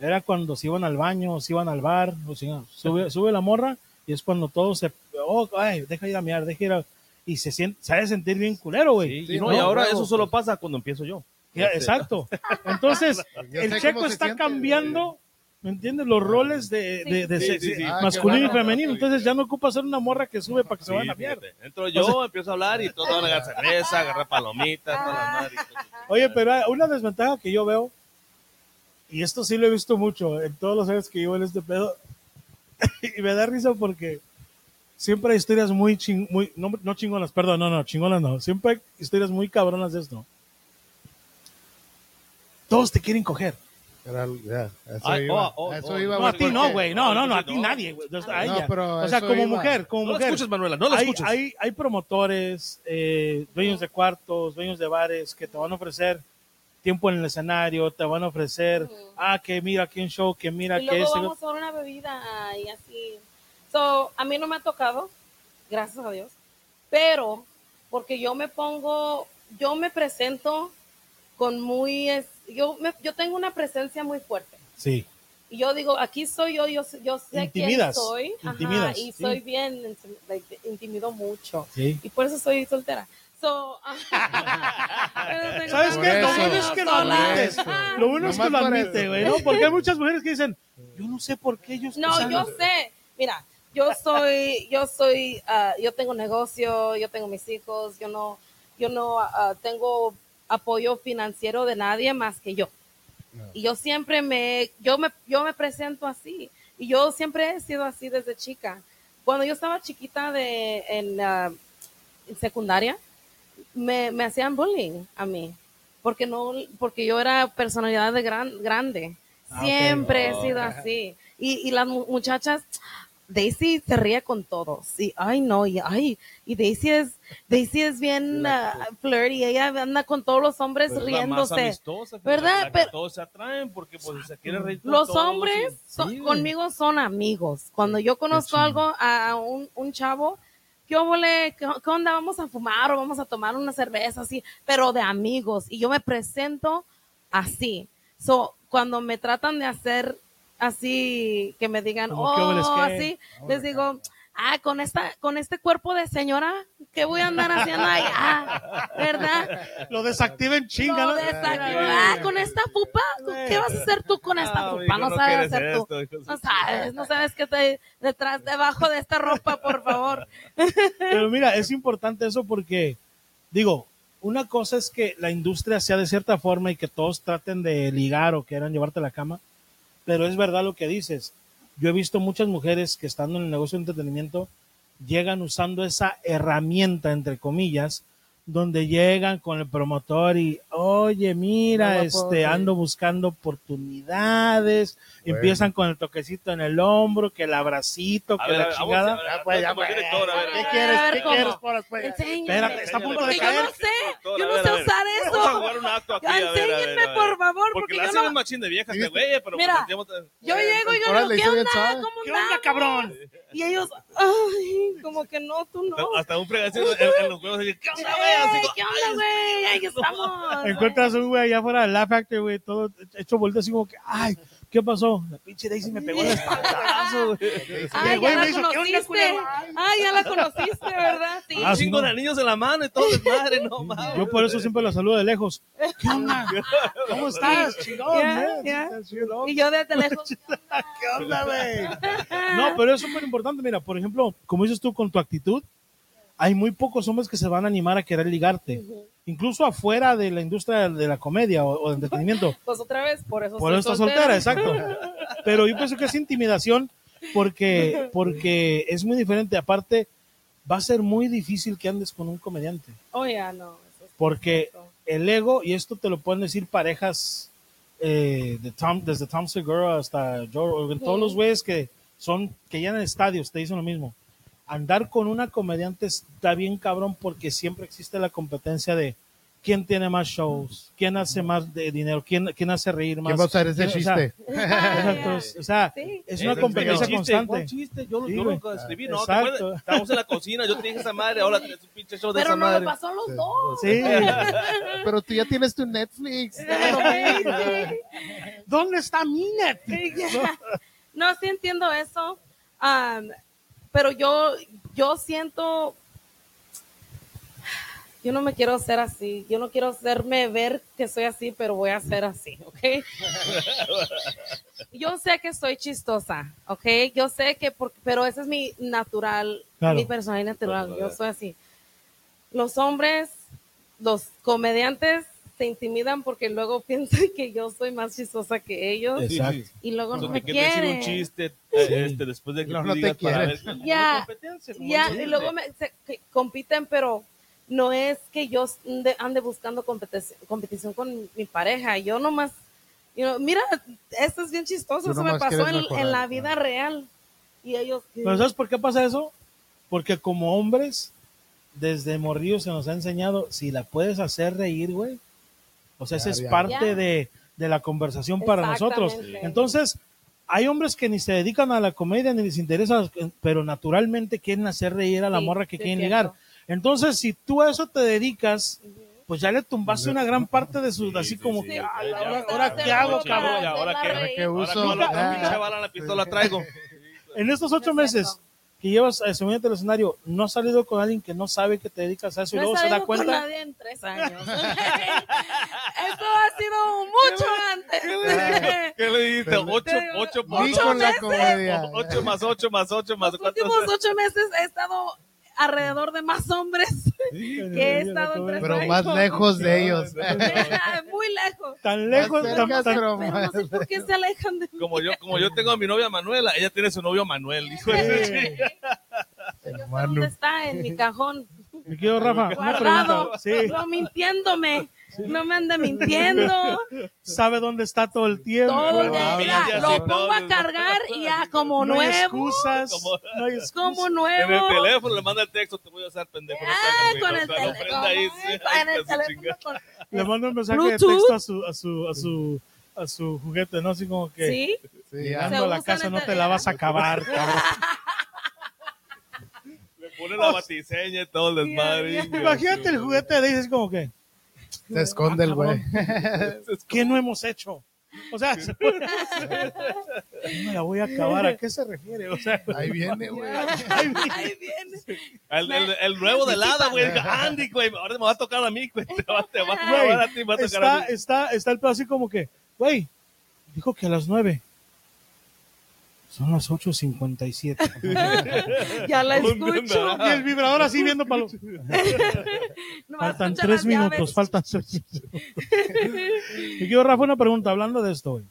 [0.00, 3.10] era cuando se iban al baño, o se iban al bar, o si no, sube,
[3.10, 3.76] sube la morra,
[4.06, 4.92] y es cuando todo se,
[5.26, 6.84] oh, ay, deja ir a mirar, deja ir a,
[7.24, 9.20] y se siente, se ha de sentir bien culero, güey.
[9.22, 11.22] Sí, Sí, y, no, no, y ahora luego, eso solo pasa cuando empiezo yo.
[11.54, 12.28] Ya, Este, exacto.
[12.66, 13.22] Entonces,
[13.52, 14.42] el checo está siente.
[14.42, 15.18] cambiando,
[15.66, 16.06] ¿me entiendes?
[16.06, 17.82] Los roles de, de- de Sí, se- sí, sí.
[17.82, 18.92] Ah, masculino y femenino.
[18.92, 21.48] Entonces ya no ocupa ser una morra que sube para que se vayan a mierda.
[21.60, 25.32] Entro yo, empiezo a hablar y todos van a agarrar cerveza, agarrar palomitas, todas las
[25.42, 25.60] madres.
[26.08, 27.90] Oye, pero una desventaja que yo veo,
[29.10, 31.60] y esto sí lo he visto mucho en todos los años que llevo en este
[31.62, 31.92] pedo,
[33.18, 34.20] y me da risa porque
[34.96, 38.38] siempre hay historias muy, ching, muy no, no chingonas, perdón, no, no, chingonas no.
[38.40, 40.24] Siempre hay historias muy cabronas de esto.
[42.68, 43.54] Todos te quieren coger.
[44.08, 45.98] Era- ya, a eso Ay, iba, oh, oh, eso oh.
[45.98, 46.94] iba, No, a ti no, güey.
[46.94, 47.62] No, no, no, a No, ti no.
[47.62, 48.06] nadie, güey.
[48.08, 48.66] A No, ella.
[48.68, 49.46] O sea, como iba.
[49.46, 50.28] mujer, como No mujer.
[50.28, 51.26] escuches, Manuela, no lo hay, escuches.
[51.26, 56.20] Hay, hay promotores, eh, dueños de cuartos, dueños de bares que te van a ofrecer
[56.82, 60.52] tiempo en el escenario, te van a ofrecer, ah, que mira aquí un show, que
[60.52, 61.18] mira y que luego ese.
[61.18, 62.22] vamos a una bebida
[62.64, 63.14] y así.
[63.72, 65.10] So, a mí no me ha tocado,
[65.68, 66.30] gracias a Dios,
[66.88, 67.44] pero
[67.90, 69.26] porque yo me pongo,
[69.58, 70.70] yo me presento
[71.36, 74.56] con muy, es- yo, me- yo tengo una presencia muy fuerte.
[74.76, 75.04] Sí.
[75.48, 78.34] Y yo digo, aquí soy yo, yo, sé- yo sé Intimidas, quién soy.
[78.42, 79.22] Ajá, intimidas, y sí.
[79.22, 79.96] soy bien,
[80.64, 81.66] intimido mucho.
[81.72, 81.98] Sí.
[82.02, 83.06] Y por eso soy soltera.
[83.40, 83.78] So,
[85.58, 86.20] tengo ¿Sabes qué?
[86.20, 87.56] Lo bueno es que lo admites.
[87.98, 89.08] Lo bueno es que lo por admite, eso.
[89.10, 89.34] güey, ¿no?
[89.44, 90.56] Porque hay muchas mujeres que dicen,
[90.98, 92.30] yo no sé por qué ellos No, pasan".
[92.30, 92.92] yo sé.
[93.18, 98.38] Mira, yo soy, yo soy, ah, yo tengo negocio, yo tengo mis hijos, yo no,
[98.78, 100.14] yo no ah, tengo
[100.48, 102.68] apoyo financiero de nadie más que yo.
[103.32, 103.44] No.
[103.52, 106.50] Y yo siempre me, yo me, yo me presento así.
[106.78, 108.80] Y yo siempre he sido así desde chica.
[109.24, 112.96] Cuando yo estaba chiquita de, en, en secundaria,
[113.74, 115.54] me, me hacían bullying a mí.
[116.02, 119.16] Porque no, porque yo era personalidad de gran, grande.
[119.50, 119.60] Ah.
[119.60, 121.16] Siempre he sido así.
[121.38, 122.62] Y, y las mu- muchachas,
[123.28, 124.98] Daisy se ríe con todos.
[125.00, 127.18] Y, ay, no, y, ay, y Daisy es,
[127.48, 129.44] Daisy es bien ah, flirty.
[129.44, 131.60] Ella anda con todos los hombres Pero es la más riéndose.
[131.62, 132.64] amistosa, ¿Verdad?
[132.64, 135.90] la Pero- todos se atraen porque pues se quieren reír con Los todos hombres y-
[135.92, 136.34] son- Sí, güey.
[136.36, 137.70] conmigo son amigos.
[137.74, 140.38] Cuando yo conozco algo a un, un chavo,
[140.86, 140.96] ¿qué?
[141.58, 142.12] ¿Qué, qué onda?
[142.12, 145.64] Vamos a fumar o vamos a tomar una cerveza así, pero de amigos.
[145.68, 146.84] Y yo me presento
[147.32, 147.88] así.
[148.18, 150.16] So, cuando me tratan de hacer
[150.58, 152.94] así, que me digan, Como, ¿qué óvole, oh, es que?
[152.96, 154.00] así, les digo,
[154.34, 156.52] ah, con esta, con este cuerpo de señora,
[156.92, 158.90] ¿qué voy a andar haciendo allá?
[158.96, 159.60] ¿Verdad?
[159.90, 161.14] Lo desactiven chinga, ¿no?
[161.14, 162.12] desactiva.
[162.12, 163.00] Ah, con esta pupa,
[163.48, 164.98] ¿qué vas a hacer tú con esta Ah, pupa?
[164.98, 165.86] No sabes hacer tú.
[166.26, 167.58] No sabes, no sabes qué está
[168.00, 170.26] detrás, debajo de esta ropa, por favor.
[170.98, 172.96] Pero mira, es importante eso porque,
[173.50, 173.86] digo,
[174.22, 177.92] una cosa es que la industria sea de cierta forma y que todos traten de
[177.92, 179.40] ligar o quieran llevarte a la cama,
[180.06, 181.34] pero es verdad lo que dices.
[181.78, 184.48] Yo he visto muchas mujeres que estando en el negocio de entretenimiento
[185.04, 188.02] llegan usando esa herramienta, entre comillas,
[188.48, 194.96] donde llegan con el promotor y, oye, mira, No la puedo este, ando buscando oportunidades,
[195.24, 195.36] Bueno.
[195.38, 198.68] empiezan con el toquecito en el hombro, que el abracito, A que ver, la a
[198.68, 199.18] ver, vamos chingada.
[200.54, 201.00] ¿Qué quieres?
[201.12, 201.34] ¿Qué ¿cómo?
[201.34, 201.54] quieres?
[201.88, 202.04] Pues.
[202.20, 203.64] Espérate, está a punto de Porque yo caer.
[203.64, 205.58] no sé, yo no sé usar Vamos a eso.
[205.58, 207.14] jugar un acto aquí, Ya a ver, a ver, enséñenme, a ver.
[207.16, 209.10] por favor, Porque yo hacen machín de viejas, güey,
[209.44, 210.08] pero Mira, pues,
[210.40, 211.70] Yo llego y yo digo, ¿qué onda?
[211.72, 211.94] suave.
[212.00, 213.14] ¿Cómo ¿Qué onda, cabrón?
[213.56, 215.96] Y ellos, ay, como que no, tú no.
[216.14, 218.32] hasta un fregacito en, en los huevos, así, ¿qué onda, güey?
[218.34, 219.64] Así Ey, como, ¿Qué onda, güey?
[219.64, 220.66] Ahí estamos.
[220.66, 223.96] Encuentras un güey allá afuera del Laugh Factory, güey, todo hecho vuelta así como que,
[224.04, 224.36] ay,
[224.76, 225.24] ¿qué pasó?
[225.30, 227.24] La pinche Daisy me pegó en la espalda.
[227.24, 227.38] güey.
[227.92, 229.38] Ay, el güey ya me la hizo, ¿qué onda, conociste.
[229.74, 231.44] Ay, ya la conociste, ¿verdad?
[231.48, 231.54] Sí.
[231.64, 232.02] Ah, un sí, chingo no.
[232.04, 234.16] de anillos en la mano y todo desmadre, no mames.
[234.18, 235.62] Yo por eso siempre la saludo de lejos.
[235.98, 236.46] ¿Qué onda?
[237.08, 237.78] ¿Cómo estás?
[237.78, 238.18] Chingón.
[239.46, 240.28] Y yo desde lejos.
[240.28, 241.84] ¿Qué onda, güey?
[242.56, 243.62] No, pero es súper importante.
[243.62, 245.62] Mira, por ejemplo, como dices tú, con tu actitud,
[246.36, 248.82] hay muy pocos hombres que se van a animar a querer ligarte.
[249.24, 252.54] incluso afuera de la industria de la comedia o, o de entretenimiento.
[252.64, 254.74] Pues otra vez, por eso Por eso está soltera, exacto.
[255.44, 256.90] Pero yo pienso que es intimidación
[257.32, 259.56] porque, porque es muy diferente.
[259.56, 260.08] Aparte,
[260.70, 262.92] va a ser muy difícil que andes con un comediante.
[263.12, 263.78] Oh, ya, no.
[264.00, 264.70] es Porque
[265.06, 267.50] el ego, y esto te lo pueden decir parejas
[268.00, 271.88] eh, de Tom, desde Tom Segura hasta Joe todos los güeyes que
[272.18, 274.14] son, que llenan estadios, te dicen lo mismo.
[274.66, 279.14] Andar con una comediante está bien cabrón porque siempre existe la competencia de
[279.62, 283.30] quién tiene más shows, quién hace más de dinero, quién, quién hace reír más.
[283.32, 285.58] ¿Quién va a usar ese quién- o sea, chiste?
[285.58, 286.22] O sea, Sí.
[286.26, 287.46] es una competencia chiste, constante.
[287.48, 288.06] ¿cuál chiste?
[288.06, 289.20] Yo, lo- Sí, yo lo escribí, ¿no?
[289.22, 292.40] Estábamos en la cocina, yo te dije esa madre, ahora tienes un pinche show de
[292.42, 292.80] Pero esa no madre.
[292.84, 293.80] lo pasó los dos.
[293.80, 294.02] Sí.
[295.04, 296.58] Pero tú ya tienes tu Netflix.
[298.66, 300.22] ¿Dónde está mi Netflix?
[301.14, 302.38] No, sí entiendo eso.
[302.78, 303.28] Am,
[303.96, 304.54] pero yo,
[304.94, 305.94] yo siento,
[308.22, 309.46] yo no me quiero hacer así.
[309.48, 312.76] Yo no quiero hacerme ver que soy así, pero voy a ser así, ¿ok?
[314.92, 316.84] yo sé que soy chistosa, ¿ok?
[317.14, 319.94] Yo sé que, por- pero ese es mi natural, Claro.
[319.96, 320.94] mi personalidad natural.
[320.98, 321.56] Yo soy así.
[322.52, 323.30] Los hombres,
[323.98, 325.24] los comediantes
[325.56, 329.68] se intimidan porque luego piensan que yo soy más chistosa que ellos Exacto.
[329.82, 332.82] y luego O sea, no me quieren un chiste eh, este, después de que No,
[332.82, 333.48] tú no te para quieren.
[333.48, 333.84] ver.
[333.84, 334.26] Ya,
[334.78, 337.22] Ya, y luego me, se- que compiten, pero
[337.68, 341.98] no es que yo ande, ande buscando competición, competición con mi pareja.
[341.98, 342.52] Yo nomás,
[343.16, 343.60] you know, mira,
[344.20, 346.28] esto es bien chistoso, eso me pasó en, mejorar, en la claro.
[346.28, 347.06] vida real.
[347.64, 349.32] Y ellos, Pero ¿sabes por qué pasa eso?
[349.88, 351.12] Porque como hombres,
[351.74, 355.18] desde morrillos se nos ha enseñado, si la puedes hacer reír, güey.
[355.98, 359.16] O sea, esa es parte de, de la conversación para nosotros.
[359.42, 359.98] Entonces,
[360.46, 363.10] hay hombres que ni se dedican a la comedia ni les interesa,
[363.40, 366.32] pero naturalmente quieren hacer reír a la Sí, morra que quieren ligar.
[366.68, 368.80] Entonces, si tú a eso te dedicas,
[369.26, 371.68] pues ya le tumbaste una gran parte de su, así sí, como sí.
[371.70, 373.64] que, "Ah, ahora, ahora qué hago, cabrón.
[373.64, 374.84] ahora qué- Ahora que Ahora uso.
[374.84, 375.06] con la
[375.84, 375.90] Ah.
[375.92, 376.62] pistola traigo.
[377.34, 378.40] En estos ocho Es meses.
[378.78, 381.88] Que llevas a subirte al escenario, ¿no has salido con alguien que no sabe que
[381.88, 383.40] te dedicas a eso y no luego se da salido con cuenta?
[383.40, 384.42] nadie en tres años.
[384.46, 388.02] Esto ha sido mucho antes.
[388.96, 389.56] ¿Qué le dijiste?
[389.56, 390.44] Ocho, ocho
[390.94, 391.20] la meses.
[391.20, 391.82] comedia.
[391.94, 395.18] Ocho más ocho más ocho más Los últimos ocho meses he estado
[395.56, 396.88] alrededor de más hombres
[397.32, 400.14] que he estado en tres Pero más lejos de ellos.
[401.10, 401.80] Muy lejos.
[401.82, 404.78] Tan lejos, tan- no sé por qué se alejan de mí.
[404.78, 407.72] Como yo, como yo tengo a mi novia Manuela, ella tiene su novio Manuel.
[407.72, 408.56] hijo de
[409.90, 411.46] dónde está, en mi cajón.
[411.84, 413.32] Mi querido Rafa, Guardado.
[413.38, 414.88] Sí, No mintiéndome.
[415.26, 416.78] No me ande mintiendo.
[417.22, 418.72] sabe dónde está todo el tiempo.
[418.72, 419.34] Todo el no día.
[419.34, 422.02] Ah, Mira, lo pongo a cargar y ya como hay nuevo.
[422.12, 422.90] excusas.
[422.90, 423.72] Como- no hay excusas.
[423.72, 424.68] Como En el nuevo.
[424.82, 426.60] teléfono le manda el texto, te voy a usar pendejo.
[426.66, 427.96] Ah, con el teléfono.
[428.02, 429.02] ahí, el
[429.62, 429.76] con-
[430.10, 432.60] Le manda un mensaje de texto a su, a su, a su,
[432.94, 433.90] a su juguete, ¿no?
[433.90, 434.76] Así como que Sí.
[435.12, 437.62] Llegando a la casa no este- te la vas a acabar, cabrón.
[439.98, 442.20] Le pone la batiseña y todo el desmadre.
[442.24, 444.10] Imagínate el juguete de dices como que,
[444.88, 445.82] Se esconde el güey.
[446.88, 447.82] ¿qué no hemos hecho?
[448.32, 449.74] O sea, se puede hacer.
[450.44, 451.46] Me la voy a acabar.
[451.46, 452.28] ¿A qué se refiere?
[452.28, 453.50] O sea, Ahí viene, güey.
[453.90, 454.08] Ahí
[454.58, 455.20] viene.
[455.50, 457.04] El, el, el nuevo de Lada, güey.
[457.04, 457.90] Andy, güey.
[457.94, 459.06] Ahora me va a tocar a mí, güey.
[459.06, 460.96] Te va, te va, te va a dar a ti, me va a tocar está,
[460.96, 461.06] a mí.
[461.08, 463.06] está, está el pedo así como que, güey,
[463.74, 464.60] dijo que a las nueve.
[466.36, 469.06] Son las 8.57.
[469.08, 470.18] Ya la ¿Dónde escucho.
[470.18, 471.54] y el vibrador así viendo para los...
[473.08, 475.22] Nomás Faltan tres minutos, faltan tres minutos.
[476.80, 478.44] Y quiero, Rafa, una pregunta hablando de esto, güey.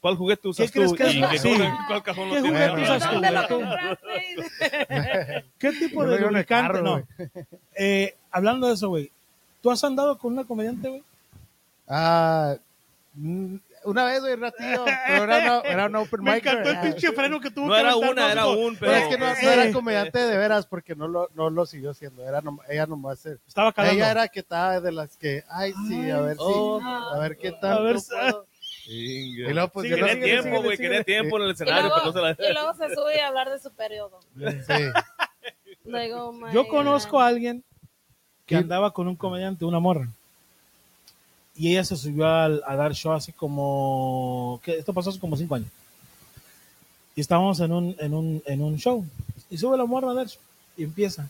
[0.00, 0.96] ¿Cuál juguete usas ¿Qué crees tú?
[0.96, 1.54] que es ¿Y lo- qué- sí.
[1.86, 2.70] ¿Cuál cajón ¿Qué lo tienes?
[2.70, 3.08] juguete usas
[3.48, 3.60] tú?
[5.58, 6.44] ¿Qué tipo de lubricante?
[6.46, 7.06] carro, no.
[7.76, 9.12] Eh, hablando de eso, güey.
[9.60, 11.02] ¿Tú has andado con una comediante, güey?
[11.86, 12.56] Ah,
[13.84, 14.84] una vez, güey, ratillo.
[15.06, 16.46] Pero era, no, era un open Me mic.
[16.46, 18.28] encantó el pinche freno que tuvo No que era una, ¿no?
[18.30, 19.04] era Como- un, Pero pero...
[19.04, 22.26] es que no, no era comediante de veras porque no lo, no lo siguió siendo.
[22.26, 23.24] Era nom- ella nomás.
[23.26, 23.94] Estaba calando.
[23.96, 26.80] Ella era que estaba de las que, ay, sí, a ver si, oh.
[26.82, 27.84] a ver qué A tal.
[27.84, 27.96] ver,
[28.86, 30.76] Y luego, pues, yo Quería no- tiempo, güey.
[30.76, 32.50] Quería tiempo en el Y escenario, luego, pero no se la...
[32.50, 34.20] y luego se sube a hablar de su periodo.
[34.36, 34.82] Sí.
[35.84, 36.08] My
[36.52, 37.64] Yo conozco a alguien
[38.46, 38.60] que Sí.
[38.62, 40.08] andaba con un comediante, una morra.
[41.54, 44.60] Y ella se subió al- a, dar show hace como...
[44.64, 45.68] que Esto pasó hace como cinco años.
[47.14, 49.04] Y estábamos en un, en un, en un show.
[49.50, 50.40] Y sube la morra a dar show.
[50.76, 51.28] Y empieza.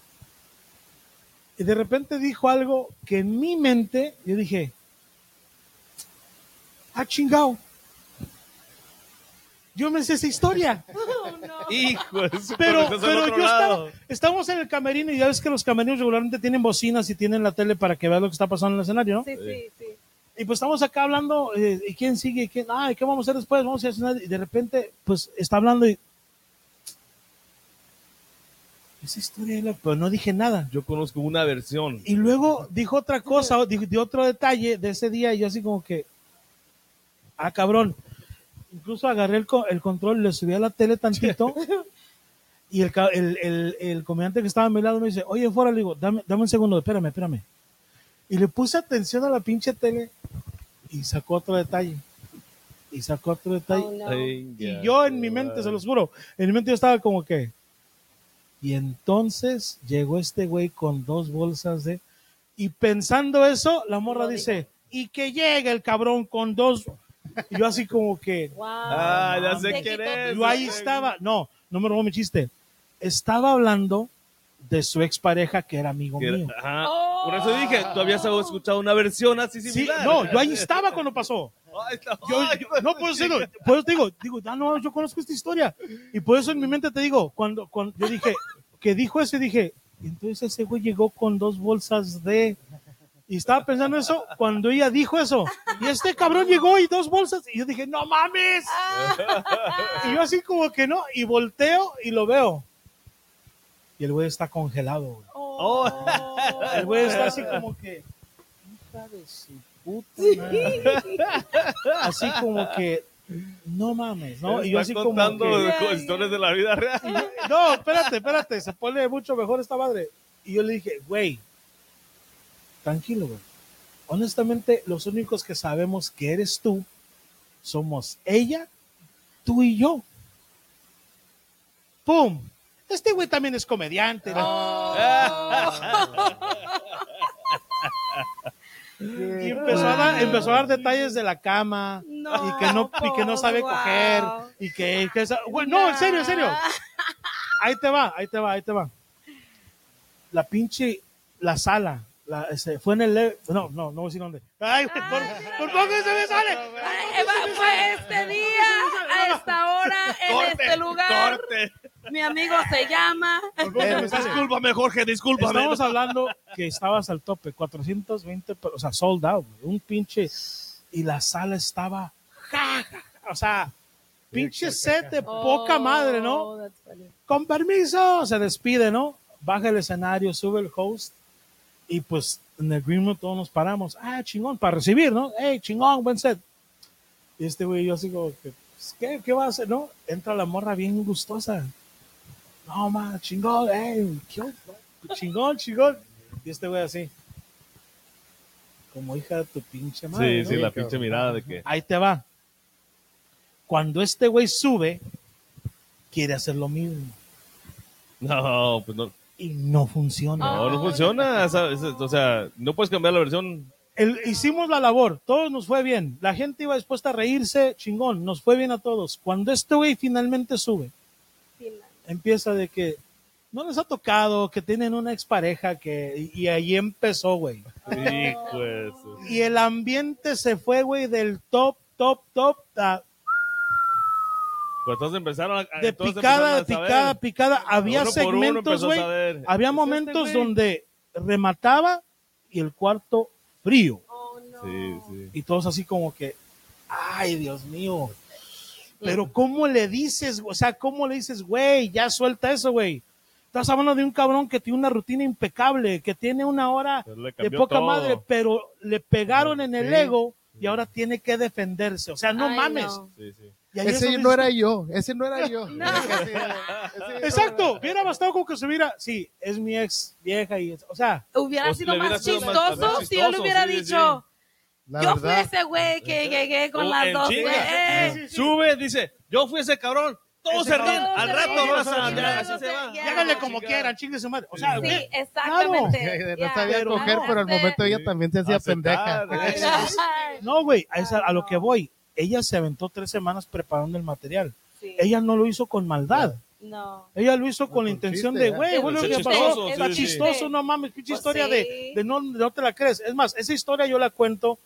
[1.58, 4.72] Y de repente dijo algo que en mi mente yo dije,
[6.94, 7.58] ah, chingado.
[9.74, 10.85] Yo me sé esa historia.
[10.94, 11.52] Oh, no.
[11.70, 12.20] Hijo
[12.58, 16.38] Pero, pero yo estaba, estamos en el camerino y ya ves que los camerinos regularmente
[16.38, 18.82] tienen bocinas y tienen la tele para que veas lo que está pasando en el
[18.82, 19.24] escenario, ¿no?
[19.24, 19.85] Sí, sí, sí.
[20.42, 22.42] Y pues estamos acá hablando, eh, ¿y quién sigue?
[22.42, 22.66] ¿Y ¿Quién?
[22.68, 23.62] Ay, ¿qué vamos a hacer después?
[23.64, 24.20] Vamos a hacer nada.
[24.20, 25.96] Y de repente, pues está hablando y.
[29.05, 30.68] Esa historia, la- pero no dije nada.
[30.72, 32.00] Yo conozco una versión.
[32.05, 35.62] Y luego dijo otra cosa, dijo de otro detalle de ese día, y yo así
[35.62, 36.07] como que.
[37.37, 37.94] Ah, cabrón.
[38.72, 41.55] Incluso agarré el, el control, le subí a la tele tantito.
[42.72, 42.90] y el,
[43.40, 46.24] el, el comediante que estaba a mi lado me dice, oye, fuera, le digo, dame,
[46.26, 47.42] dame un segundo, espérame, espérame.
[48.32, 50.08] Y le puse atención a la pinche tele
[50.88, 51.96] y sacó otro detalle.
[52.90, 53.84] Y sacó otro detalle.
[53.84, 54.18] Oh, no.
[54.18, 57.50] Y yo en mi mente, se los juro, en mi mente yo estaba como que.
[58.62, 62.00] Y entonces llegó este güey con dos bolsas de.
[62.56, 66.86] Y pensando eso, la morra dice, y que llegue el cabrón con dos.
[67.50, 68.50] Y yo así como que.
[68.56, 68.66] Wow.
[68.66, 70.36] Ah, ya sé quién es.
[70.36, 71.16] Yo ahí estaba.
[71.20, 72.48] No, no me robó mi chiste.
[72.98, 74.08] Estaba hablando
[74.68, 76.48] de su expareja que era amigo Que era- mío.
[76.59, 76.87] ajá.
[76.88, 77.25] Oh.
[77.27, 80.05] Por eso dije, tú habías escuchado una versión así Sí, similar.
[80.05, 81.53] no, yo ahí estaba cuando pasó.
[82.29, 85.20] Yo, yo- no, por eso, digo, por eso te digo, digo, ah, no, yo conozco
[85.20, 85.75] esta historia.
[86.12, 88.35] Y por eso en mi mente te digo, cuando, cuando yo dije,
[88.81, 89.72] que dijo eso, y dije,
[90.03, 92.57] entonces ese güey llegó con dos bolsas de...
[93.29, 95.46] Y estaba pensando eso cuando ella dijo eso.
[95.81, 97.42] Y este cabrón llegó y dos bolsas.
[97.55, 98.64] Y yo dije, no mames.
[100.05, 101.03] Y yo así como que no.
[101.14, 102.64] Y volteo y lo veo.
[104.02, 105.04] Y el güey está congelado.
[105.14, 105.26] güey.
[105.32, 105.88] Oh.
[106.74, 108.02] El güey está así como que...
[108.90, 109.52] Hija de su
[109.84, 111.18] puta madre.
[112.00, 113.04] Así como que...
[113.64, 114.64] No mames, ¿no?
[114.64, 115.44] Y yo así Está como contando
[115.78, 117.00] que- historias de la vida real.
[117.48, 120.08] no, espérate, espérate, se pone mucho mejor esta madre.
[120.44, 121.38] Y yo le dije, güey,
[122.82, 123.38] tranquilo, güey.
[124.08, 126.84] Honestamente, los únicos que sabemos que eres tú
[127.62, 128.66] somos ella,
[129.44, 130.02] tú y yo.
[132.04, 132.40] ¡Pum!
[132.92, 134.33] Este güey también es comediante.
[134.37, 134.94] Oh.
[139.00, 142.88] Y empezó a, dar, empezó a dar detalles de la cama No, y que no
[143.02, 143.70] y que no sabe wow.
[143.70, 144.22] coger
[144.61, 146.48] y que, que esa- güey, no, en serio, en serio.
[147.61, 148.88] Ahí te va, ahí te va, ahí te va.
[150.31, 151.00] La pinche,
[151.40, 154.40] la sala, la, ese, fue en el, no, no, no voy a decir dónde.
[154.61, 155.20] Ay, güey, por,
[155.59, 156.59] por poco se me sale.
[156.83, 157.24] Ay,
[157.57, 158.71] Fue este día,
[159.90, 161.40] a esta hora, en este lugar.
[161.40, 161.72] Corte.
[162.10, 163.40] Mi amigo se llama.
[163.74, 164.24] Me sale.
[164.24, 165.60] Discúlpame, Jorge, discúlpame.
[165.60, 170.28] Estamos hablando que estabas al tope, 420, pero, o sea, sold out, un pinche,
[170.90, 173.72] y la sala estaba, ja, ja, ja, o sea,
[174.30, 176.42] pinche set de poca madre, ¿no?
[176.42, 177.08] Oh, that's funny.
[177.24, 179.16] con permiso, se despide, ¿no?
[179.40, 181.14] Baja el escenario, sube el host
[181.88, 183.96] y pues en el green room todos nos paramos.
[184.00, 185.32] Ah, chingón, para recibir, ¿no?
[185.38, 186.38] Hey, chingón, buen set.
[187.38, 188.54] Y este güey, yo así como que, pues,
[188.98, 189.88] ¿qué, ¿qué va a hacer, no?
[190.06, 191.64] Entra la morra bien gustosa.
[192.66, 194.54] No, ma, chingón, hey, ¿qué onda?
[195.14, 195.98] chingón, chingón.
[196.44, 197.08] Y este güey así,
[198.94, 200.44] como hija de tu pinche madre.
[200.44, 201.62] Sí, sí, la pinche mirada de que.
[201.64, 202.24] Ahí te va.
[203.66, 205.00] Cuando este güey sube,
[206.10, 207.06] quiere hacer lo mismo
[208.20, 209.10] No, pues no.
[209.38, 210.44] y no funciona.
[210.44, 211.44] No, no funciona.
[211.44, 213.66] esa- o sea, no puedes cambiar la versión.
[213.94, 216.16] El- hicimos la labor, todos nos fue bien.
[216.20, 219.20] La gente iba dispuesta a reírse, chingón, nos fue bien a todos.
[219.22, 220.90] Cuando este güey finalmente sube,
[222.07, 222.96] empieza de que
[223.52, 227.62] no les ha tocado, que tienen una expareja que y, y ahí empezó, güey.
[229.28, 233.02] Y el ambiente se fue, güey, del top, top, top a-
[234.87, 235.81] Pues entonces empezaron a.
[235.81, 237.18] de picada, de empezaron a picada, saber.
[237.20, 237.64] picada.
[237.68, 238.98] Había Uno segmentos, güey.
[239.46, 240.44] Había Es momentos este güey.
[240.46, 242.02] donde remataba
[242.50, 243.28] y el cuarto
[243.62, 244.01] frío.
[244.09, 244.62] Oh, no.
[244.62, 245.31] Sí, sí.
[245.33, 246.35] Y todos así como que,
[246.88, 248.11] ay, Dios mío.
[249.01, 250.40] Pero ¿cómo le dices?
[250.44, 253.03] O sea, ¿cómo le dices, güey, ya suelta eso, güey?
[253.46, 257.33] Estás hablando de un cabrón que tiene una rutina impecable, que tiene una hora le
[257.51, 257.87] de poca todo.
[257.87, 259.94] madre, pero le pegaron en el Sí.
[259.94, 262.12] ego y ahora tiene que defenderse.
[262.12, 262.87] O sea, no Ay, mames.
[262.87, 263.11] no.
[263.16, 263.51] Sí, sí.
[263.74, 265.66] Y ahí es Ese no era yo, ese no era yo.
[265.68, 270.76] Ese- ese- Exacto, hubiera bastado con que se hubiera, sí, es mi ex vieja y,
[270.88, 273.72] o sea, Hubiera si sido más sido más- chistoso más si yo le hubiera sí,
[273.76, 274.26] dicho,
[274.88, 277.28] La yo fui ese güey que llegué con O las dos.
[277.28, 277.46] güey.
[277.46, 278.37] Eh, Sí, sí, sí.
[278.37, 280.18] Sube, dice, yo fui ese cabrón.
[280.42, 281.02] Todos Ese se ríen.
[281.16, 282.08] Al rato vas a.
[282.11, 284.48] Sí, sí, sí, háganle como quieran, chingue su madre.
[284.50, 286.18] O sea, Sí, güey, exactamente.
[286.30, 287.24] no Ya, sabía pero coger, no.
[287.28, 289.87] pero al momento ella también se hacía Aceptar, pendeja.
[290.42, 291.46] no, güey, a, a lo no.
[291.46, 294.55] que voy, ella se aventó tres semanas preparando el material.
[294.81, 294.96] Sí.
[294.98, 296.35] Ella no lo hizo con maldad.
[296.61, 297.09] No.
[297.14, 299.66] Ella lo hizo con la intención chiste, de, güey, un ¿qué chiste, pasó?
[299.66, 300.48] es Está un chistoso, chiste.
[300.48, 301.51] no mames, pinche Pues historia sí.
[301.51, 303.01] de, de no, no te la crees.
[303.01, 304.59] Es más, esa historia yo la cuento,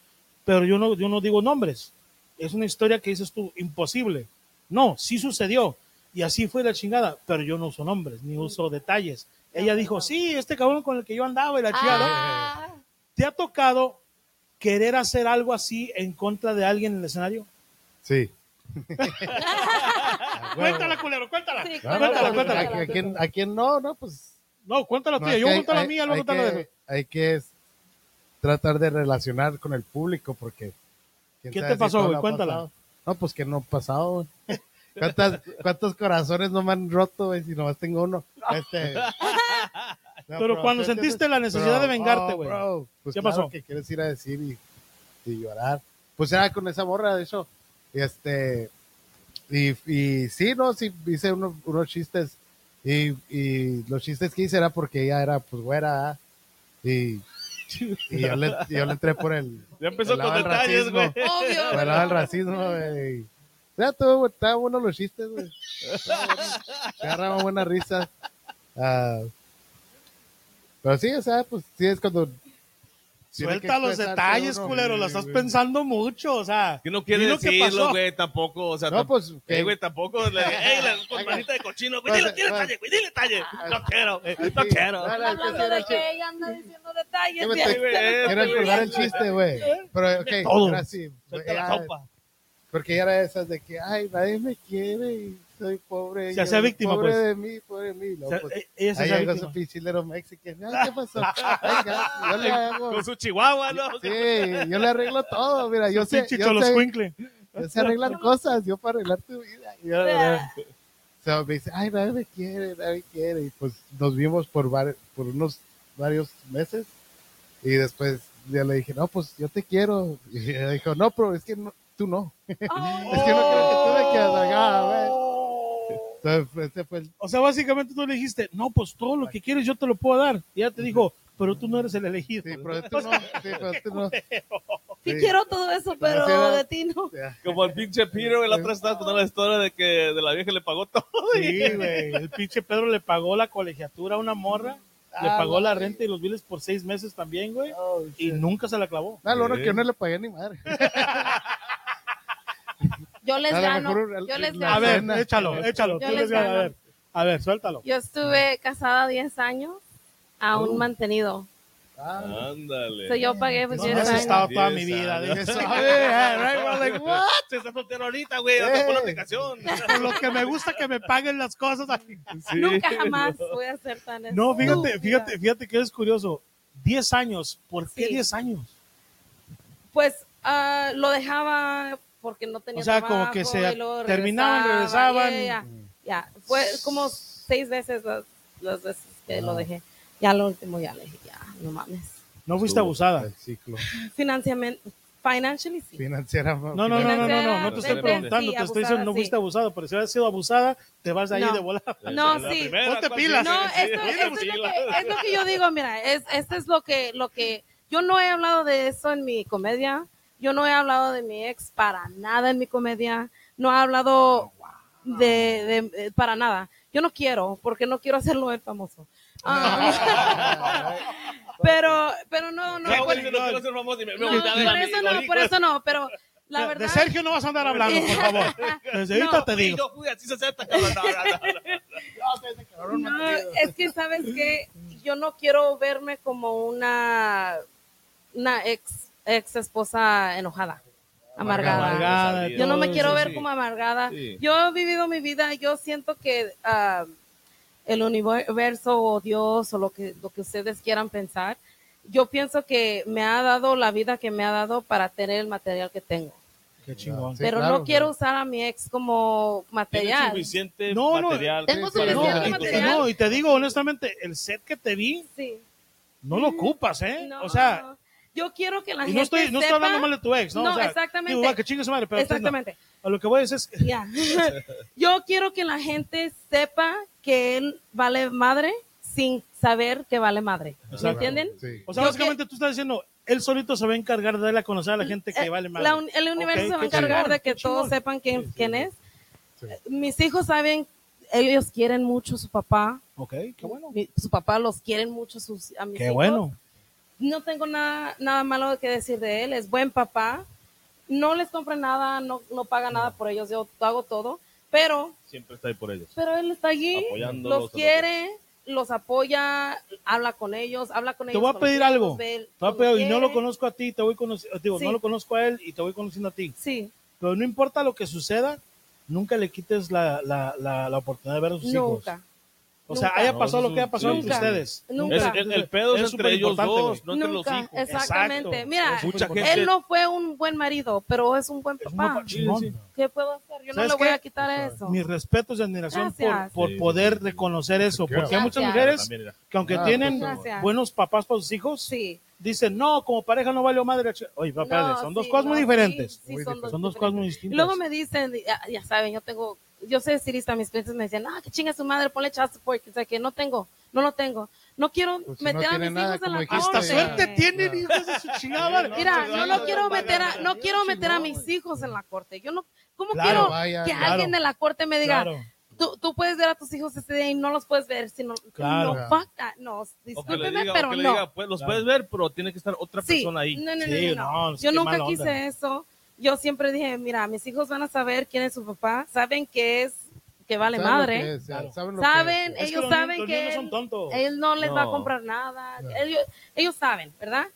[0.45, 1.93] pero yo no, yo no digo nombres.
[2.39, 4.27] Es una historia que dices tú, imposible.
[4.69, 5.77] No, sí sucedió.
[6.13, 9.27] Y así fue la chingada, pero yo no uso nombres, ni uso detalles.
[9.55, 12.07] Ella dijo, sí, este cabrón con el que yo andaba y la chingada.
[12.09, 12.75] Ah,
[13.15, 14.01] ¿Te ha tocado
[14.59, 17.47] querer hacer algo así en contra de alguien en el escenario?
[18.03, 18.31] Sí.
[20.57, 21.65] Cuéntala, culero, cuéntala.
[21.65, 22.61] Sí, cuéntala, cuéntala.
[22.61, 23.81] ¿a, a quién, a quién no?
[23.81, 24.35] No, pues.
[24.67, 25.39] No, cuéntala no, tuya.
[25.39, 27.41] Yo voy a contar la mía, luego contar la de Hay que
[28.41, 30.73] tratar de relacionar con el público porque.
[31.43, 32.21] ¿Qué te pasó, güey?
[32.21, 32.53] Cuéntala.
[32.53, 32.71] pasado.
[33.07, 34.27] No, pues que no ha pasado, güey.
[34.99, 37.43] ¿Cuántas, ¿Cuántos corazones no me han roto, güey?
[37.43, 38.25] Si nomás tengo uno.
[38.51, 38.95] Este,
[40.29, 41.31] No, Pero cuando ¿sí sentiste entiendes?
[41.31, 42.49] la necesidad de vengarte, oh, güey.
[42.49, 43.51] bro, Pues ¿Qué claro pasó?
[43.51, 44.59] que quieres ir a decir y,
[45.31, 45.81] y llorar.
[46.17, 47.47] Pues era con esa morra, de hecho.
[47.95, 48.71] Y este.
[49.49, 52.37] Y, y sí, no, sí, hice unos, unos chistes.
[52.83, 56.11] Y, y los chistes que hice era porque ella era, pues, güera.
[56.11, 56.19] ¿ah?
[56.83, 57.21] Y,
[58.11, 59.61] y yo, le, yo le entré por el.
[59.81, 60.93] Ya empezó el con detalles, racismo.
[60.93, 61.09] güey.
[61.71, 61.81] obvio.
[62.03, 63.27] El racismo, güey.
[63.77, 65.53] Ya, todo, estaban buenos los chistes, güey.
[65.93, 66.43] Estaba bueno.
[66.99, 68.09] Se agarraba buena risa.
[68.75, 69.21] Ah,
[70.87, 72.29] pero sí, o sea, pues sí es cuando.
[73.33, 74.69] Suelta los detalles, uno.
[74.69, 74.97] culero.
[74.97, 75.35] La Sí, estás güey.
[75.35, 76.81] pensando mucho, o sea.
[76.83, 77.91] Que no quiere lo decirlo, pasó.
[77.91, 82.01] güey, tampoco, o sea, No, pues, eh, que- güey, tampoco, le, ey, la, de cochino,
[82.01, 85.07] güey, dile, dile Pues, talle, güey, dile talle, no quiero, güey, Ay, no quiero.
[85.07, 87.41] No, no, es que sí Hablando era de chi- que ella anda diciendo detalles.
[87.43, 87.65] ¿Qué me ya
[88.27, 89.61] Quiero recordar el chiste, güey.
[89.93, 91.11] Pero, ok, ahora sí.
[91.47, 91.85] Ya-.
[92.71, 96.31] Porque ella era de esas de que, ay, nadie me quiere y soy pobre.
[96.31, 97.23] Se yo, hacía víctima, Pobre pues.
[97.25, 98.17] de mí, pobre de mí.
[98.19, 99.37] No, O sea, pues, ella se llegó víctima.
[99.49, 100.57] su pinche little Mexican.
[100.65, 101.21] Ay, ¿Qué pasó?
[101.63, 102.91] Venga, yo le hago.
[102.93, 103.91] Con su chihuahua, ¿no?
[104.03, 104.09] Sí,
[104.69, 105.69] yo le arreglo todo.
[105.71, 107.15] Mira, yo sé, yo sé,
[107.55, 108.65] yo sé arreglar cosas.
[108.65, 109.75] Yo para arreglar tu vida.
[109.83, 113.43] Yo, o sea, me dice, ay, nadie me quiere, nadie me quiere.
[113.43, 115.59] Y pues nos vimos por, vari- por unos
[115.97, 116.87] varios meses.
[117.63, 120.19] Y después ya le dije, no, pues yo te quiero.
[120.31, 122.19] Y ella dijo, no, pero es que no, tú no.
[122.19, 125.26] Oh, Es que no creo que tú me quieras acá, güey.
[126.27, 127.11] Entonces, ese fue el...
[127.19, 129.95] O sea, básicamente tú le dijiste, no, pues todo lo que quieres yo te lo
[129.95, 130.43] puedo dar.
[130.55, 132.43] Y ella te dijo, pero tú no eres el elegido.
[132.47, 133.13] Sí, pero tú no.
[133.13, 134.11] Sí, pero tú no.
[135.05, 135.19] Sí, Sí.
[135.21, 137.13] quiero todo eso, pero de ti no.
[137.13, 137.39] Ya.
[137.45, 140.51] Como el pinche la otra vez estaba contando la historia de que de la vieja
[140.51, 141.07] le pagó todo.
[141.35, 142.13] Sí, güey.
[142.13, 144.79] El pinche Pedro le pagó la colegiatura a una morra,
[145.23, 147.71] le Ah, pagó la renta y los biles por seis meses también, güey.
[147.79, 149.21] Oh, Y nunca se la clavó.
[149.23, 150.59] No, lo bueno que yo no le pagué ni madre.
[153.27, 153.89] Yo les A gano.
[153.95, 155.13] mejor Yo les la A gano.
[155.15, 156.01] ver, échalo, échalo.
[156.01, 156.63] Yo tú les ganas, a gano.
[156.63, 156.75] ver,
[157.13, 157.83] a ver, suéltalo.
[157.85, 159.75] Yo estuve casada 10 años
[160.39, 160.75] a un Uh.
[160.79, 161.47] mantenido.
[161.99, 163.09] Ah, Ándale.
[163.09, 164.21] So, yo pagué pues, No, 10 has años.
[164.21, 165.17] estado toda mi vida.
[165.17, 165.39] años.
[165.39, 165.59] eso.
[166.79, 167.23] like, what?
[167.49, 169.03] Se está soltero ahorita, güey, hasta por la Eh.
[169.03, 169.59] aplicación.
[169.87, 171.89] Por lo que me gusta que me paguen las cosas.
[172.07, 172.57] Sí.
[172.61, 176.43] Nunca jamás voy a ser tan No, fíjate, fíjate, fíjate que es curioso.
[176.85, 177.59] 10 años.
[177.71, 178.13] ¿Por qué Sí.
[178.15, 178.61] 10 años?
[179.95, 185.31] Pues ah, lo dejaba porque no tenía O sea, como que trabajo se terminaban, regresaba,
[185.31, 185.33] regresaban.
[185.33, 185.65] Ya, ya,
[186.05, 186.29] ya.
[186.45, 188.25] Fue como seis veces las,
[188.61, 189.81] las veces que lo dejé.
[190.21, 192.01] Ya lo último ya le dije, ya, no mames.
[192.45, 193.23] No fuiste abusada.
[193.23, 193.77] El ciclo.
[194.17, 194.91] Financiamiento,
[195.23, 195.97] financially sí.
[195.99, 196.57] Financiera.
[196.57, 199.13] No, no, no, no, no, no, no te estoy sí, preguntando, te estoy diciendo no
[199.15, 201.53] fuiste abusada, pero si hubieras sido abusada, te vas de ahí No.
[201.53, 201.97] de volada.
[202.13, 202.61] No, La sí.
[202.63, 203.47] primera, Ponte ¿cuál pilas.
[203.47, 203.53] sí?
[203.53, 206.03] No, Sí, esto, sí, esto es, sí, lo que, es lo que yo digo, mira,
[206.03, 209.45] es, esto es lo que, lo que, yo no he hablado de eso en mi
[209.45, 210.07] comedia,
[210.39, 214.53] yo no he hablado de mi ex para nada en mi comedia, no he hablado
[215.05, 216.69] de, de- eh, para nada.
[216.93, 219.07] Yo no quiero, porque no quiero hacerlo el famoso.
[219.45, 220.95] Ah,
[221.63, 223.31] pero, pero no, no, No, por, eso
[225.03, 226.09] no, por eso no, pero
[226.49, 226.87] la De- verdad.
[226.87, 228.45] De Sergio no vas a andar hablando, por favor.
[228.95, 229.77] Desde ahorita No, te digo.
[229.77, 230.95] yo fui así 60, cabrón.
[230.95, 233.19] No, no, no, no.
[233.19, 234.69] No, es que sabes que
[235.03, 237.57] yo no quiero verme como una
[238.35, 240.83] una ex ex esposa enojada,
[241.37, 241.89] amargada.
[241.89, 243.35] Amargada, Yo no me quiero eso, ver sí.
[243.35, 244.11] como amargada.
[244.11, 244.39] Sí.
[244.41, 247.05] Yo he vivido mi vida, yo siento que ah,
[247.85, 251.57] el universo o Dios o lo que lo que ustedes quieran pensar,
[252.09, 255.49] yo pienso que me ha dado la vida que me ha dado para tener el
[255.49, 256.33] material que tengo.
[256.85, 257.37] Qué chingón.
[257.37, 260.31] Sí, Pero claro, no quiero usar a mi ex como material.
[260.31, 261.67] suficiente No, no, material.
[261.67, 262.83] Tengo No, suficiente y, material.
[262.99, 265.61] no, y te digo honestamente, el set que te vi, Sí.
[266.23, 267.27] no lo ocupas, ¿eh?
[267.29, 267.97] No, o sea,
[268.37, 270.35] yo quiero que la y gente no estoy, no estoy sepa- hablando mal de tu
[270.35, 270.63] ex, ¿no?
[270.63, 271.35] No, O sea, exactamente.
[271.35, 272.23] Digo, va, que chingue su madre, pero no.
[272.23, 272.77] Exactamente.
[273.03, 274.07] a lo que voy es, es Ya.
[274.97, 280.77] Yo quiero que la gente sepa que él vale madre sin saber que vale madre.
[281.03, 281.49] ¿Me entienden?
[281.61, 281.83] Sí.
[281.87, 284.61] o sea, Yo básicamente tú estás diciendo, él solito se va a encargar de darle
[284.61, 286.87] a conocer a la gente que Eh, vale la un- el universo se va a
[286.87, 288.93] encargar de que todos sepan quién, quién es.
[289.59, 289.67] Sí.
[289.89, 290.87] Mis hijos saben,
[291.33, 293.01] ellos quieren mucho a su papá.
[293.17, 293.91] Ok, qué bueno.
[293.93, 296.15] Mi- su papá los quieren mucho sus, a mis Qué hijos.
[296.15, 296.53] bueno.
[297.19, 300.45] No tengo nada, nada malo que decir de él, es buen papá,
[301.09, 305.57] no les compra nada, no, no paga nada por ellos, yo hago todo, pero, Siempre
[305.57, 306.09] está ahí por ellos.
[306.15, 307.05] pero él está allí,
[307.43, 308.29] los quiere,
[308.67, 311.43] los apoya, habla con ellos, habla con Te ellos.
[311.59, 312.17] voy algo.
[312.17, 314.85] Te voy a pedir- y no lo conozco a ti, te voy conociendo, digo, Sí.
[314.85, 316.53] no lo conozco a él y te voy conociendo a ti.
[316.59, 318.59] Sí, Pero no importa lo que suceda,
[319.09, 321.91] nunca le quites la, la, la, la oportunidad de ver a sus hijos.
[321.93, 322.21] nunca.
[322.89, 323.21] O sea, Nunca.
[323.21, 324.85] haya pasado lo que haya pasado entre ustedes.
[324.89, 325.17] Nunca.
[325.17, 327.71] Es- el, el pedo es, Es entre ellos superimportante, dos, no entre los Nunca, hijos.
[327.73, 328.49] exactamente.
[328.49, 328.69] Exacto.
[328.71, 332.25] Mira, Mucha él no fue un buen marido, pero es un buen Es un papá.
[332.95, 333.61] ¿Qué puedo hacer?
[333.63, 334.15] Yo no ¿Sabes le voy qué?
[334.15, 334.89] a quitar eso.
[334.89, 336.53] Mis respetos y admiración por, Gracias.
[336.53, 338.07] por Sí, poder reconocer eso.
[338.07, 338.21] Gracias.
[338.23, 339.09] Porque hay muchas mujeres
[339.49, 340.63] que aunque Ah, tienen pues, Gracias.
[340.63, 342.21] buenos papás para sus hijos, Sí.
[342.39, 344.13] dicen, no, como pareja no vale madre.
[344.37, 346.21] Oye, papá, No, son dos cosas no, muy diferentes.
[346.25, 347.53] sí, Muy son, dos cosas muy distintas.
[347.53, 348.33] Y luego me dicen,
[348.71, 351.85] ya saben, yo tengo, yo soy estilista, mis clientes me dicen, ah, que chinga su
[351.85, 354.49] madre, ponle child support, que, o sea, que no tengo, no lo tengo.
[354.77, 356.87] No quiero Pues si no meter a mis nada, hijos en la dijiste, Hasta corte.
[356.89, 358.89] suerte tienen hijos de su chingada.
[358.97, 362.41] Mira, No, no, quiero meter a, no, quiero meter a mis hijos en la corte.
[362.41, 362.65] Yo no,
[362.97, 364.13] ¿cómo Claro, quiero vaya, que claro.
[364.13, 365.41] alguien de la corte me diga, Claro.
[365.79, 368.35] tú, tú puedes ver a tus hijos este día y no los puedes ver, sino,
[368.53, 368.95] Claro.
[368.95, 370.97] no, fuck that, no, discúlpeme, diga, pero no.
[370.97, 371.71] diga, pues los Claro.
[371.73, 373.57] puedes ver, pero tiene que estar otra Sí, persona ahí.
[373.57, 374.51] no, no, no, Sí, no, no.
[374.53, 375.47] no, Yo nunca quise onda.
[375.47, 375.87] eso.
[376.19, 379.83] Yo siempre dije, mira, mis hijos van a saber quién es su papá, saben que
[379.85, 379.95] es,
[380.49, 381.21] que vale Saben lo madre.
[381.23, 381.73] que es, Claro.
[381.73, 382.59] saben lo que saben, es.
[382.59, 384.13] Es que ellos los saben los que él, son tontos.
[384.15, 384.93] él no les va a No.
[384.93, 385.79] comprar nada.
[385.81, 385.97] Claro.
[386.05, 386.21] Ellos,
[386.55, 387.47] ellos saben, ¿verdad?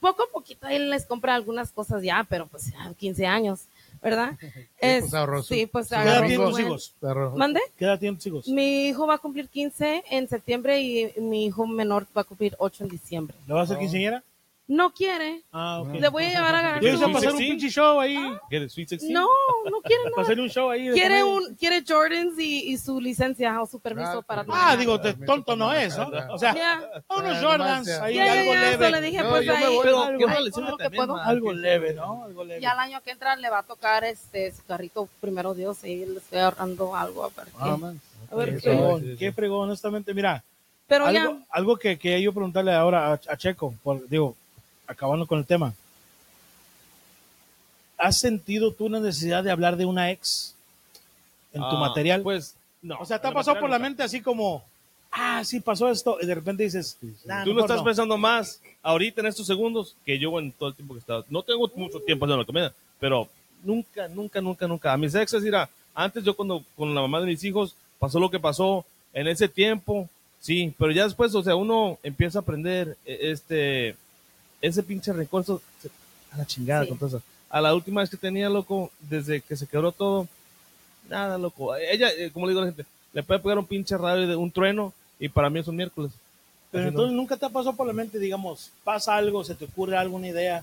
[0.00, 3.62] Poco a poquito él les compra algunas cosas ya, pero pues ya 15 años,
[4.00, 4.32] ¿verdad?
[4.78, 6.94] Es- pues, ahorró su- sí, pues su ¿Qué edad hijos?
[7.34, 7.60] ¿Mande?
[7.76, 8.48] ¿Qué edad tienen tus hijos?
[8.48, 12.54] Mi hijo va a cumplir 15 en septiembre y mi hijo menor va a cumplir
[12.60, 13.36] 8 en diciembre.
[13.48, 14.22] ¿Le vas a hacer quinceañera?
[14.70, 15.42] No quiere.
[15.50, 15.94] Ah, ok.
[15.94, 18.18] Le voy a llevar a ganar su- pasar un pinche show ahí.
[18.50, 19.02] ¿Qué 16?
[19.04, 19.26] No,
[19.70, 20.22] no quiere nada.
[20.22, 20.90] hacer un show ahí.
[20.92, 24.44] Quiere un quiere Jordans y, y su licencia o su permiso Ah, para.
[24.50, 26.10] Ah, digo, te- tonto no es, ¿no?
[26.30, 26.82] O sea, Ya.
[27.08, 28.86] unos Jordans, ahí Ya, ya, algo ya, leve.
[28.86, 29.74] eso le dije, Yo- pues yo me ahí.
[29.74, 30.24] voy, Pero algo, qué
[30.84, 31.14] Ay, puedo.
[31.14, 31.24] ma.
[31.24, 32.24] Algo leve, ¿no?
[32.24, 32.60] Algo leve.
[32.60, 36.04] Ya el año que entra le va a tocar este su carrito primero Dios y
[36.04, 37.52] le estoy ahorrando algo a ver qué.
[37.58, 37.98] Ah, man.
[38.30, 38.60] A ver Qué qué.
[38.60, 40.12] fregón, qué honestamente.
[40.12, 40.44] Mira,
[40.86, 44.36] Pero algo, ya, algo que, que yo preguntarle ahora a, a Checo, por, digo,
[44.88, 45.72] acabando con el tema.
[47.96, 50.54] ¿Has sentido tú una necesidad de hablar de una ex
[51.52, 52.22] en tu Ah, material?
[52.22, 52.96] Pues, no.
[52.98, 54.64] o sea, ¿te ha pasado por la mente así como,
[55.10, 57.44] ah, sí pasó esto, y de repente dices, "Nah, nunca.
[57.44, 57.84] Tú lo estás no"?
[57.84, 61.24] pensando más ahorita en estos segundos que yo en todo el tiempo que he estado.
[61.28, 63.28] No tengo mucho tiempo haciendo la comedia, pero
[63.64, 64.92] nunca, nunca, nunca, nunca.
[64.92, 68.30] A mis exes, mira, antes yo cuando con la mamá de mis hijos pasó lo
[68.30, 72.96] que pasó en ese tiempo, sí, pero ya después, o sea, uno empieza a aprender
[73.04, 73.96] eh, este,
[74.60, 75.90] ese pinche se-
[76.32, 76.88] a la chingada Sí.
[76.90, 77.22] con todo eso.
[77.50, 80.28] A la última vez que tenía, loco, desde que se quebró todo,
[81.08, 81.74] nada, loco.
[81.76, 84.36] Ella, eh, como le digo a la gente, le puede pegar un pinche radio de
[84.36, 86.12] un trueno y para mí es un miércoles.
[86.70, 86.88] Pero Así no.
[87.00, 90.28] entonces nunca te ha pasado por la mente, digamos, pasa algo, se te ocurre alguna
[90.28, 90.62] idea,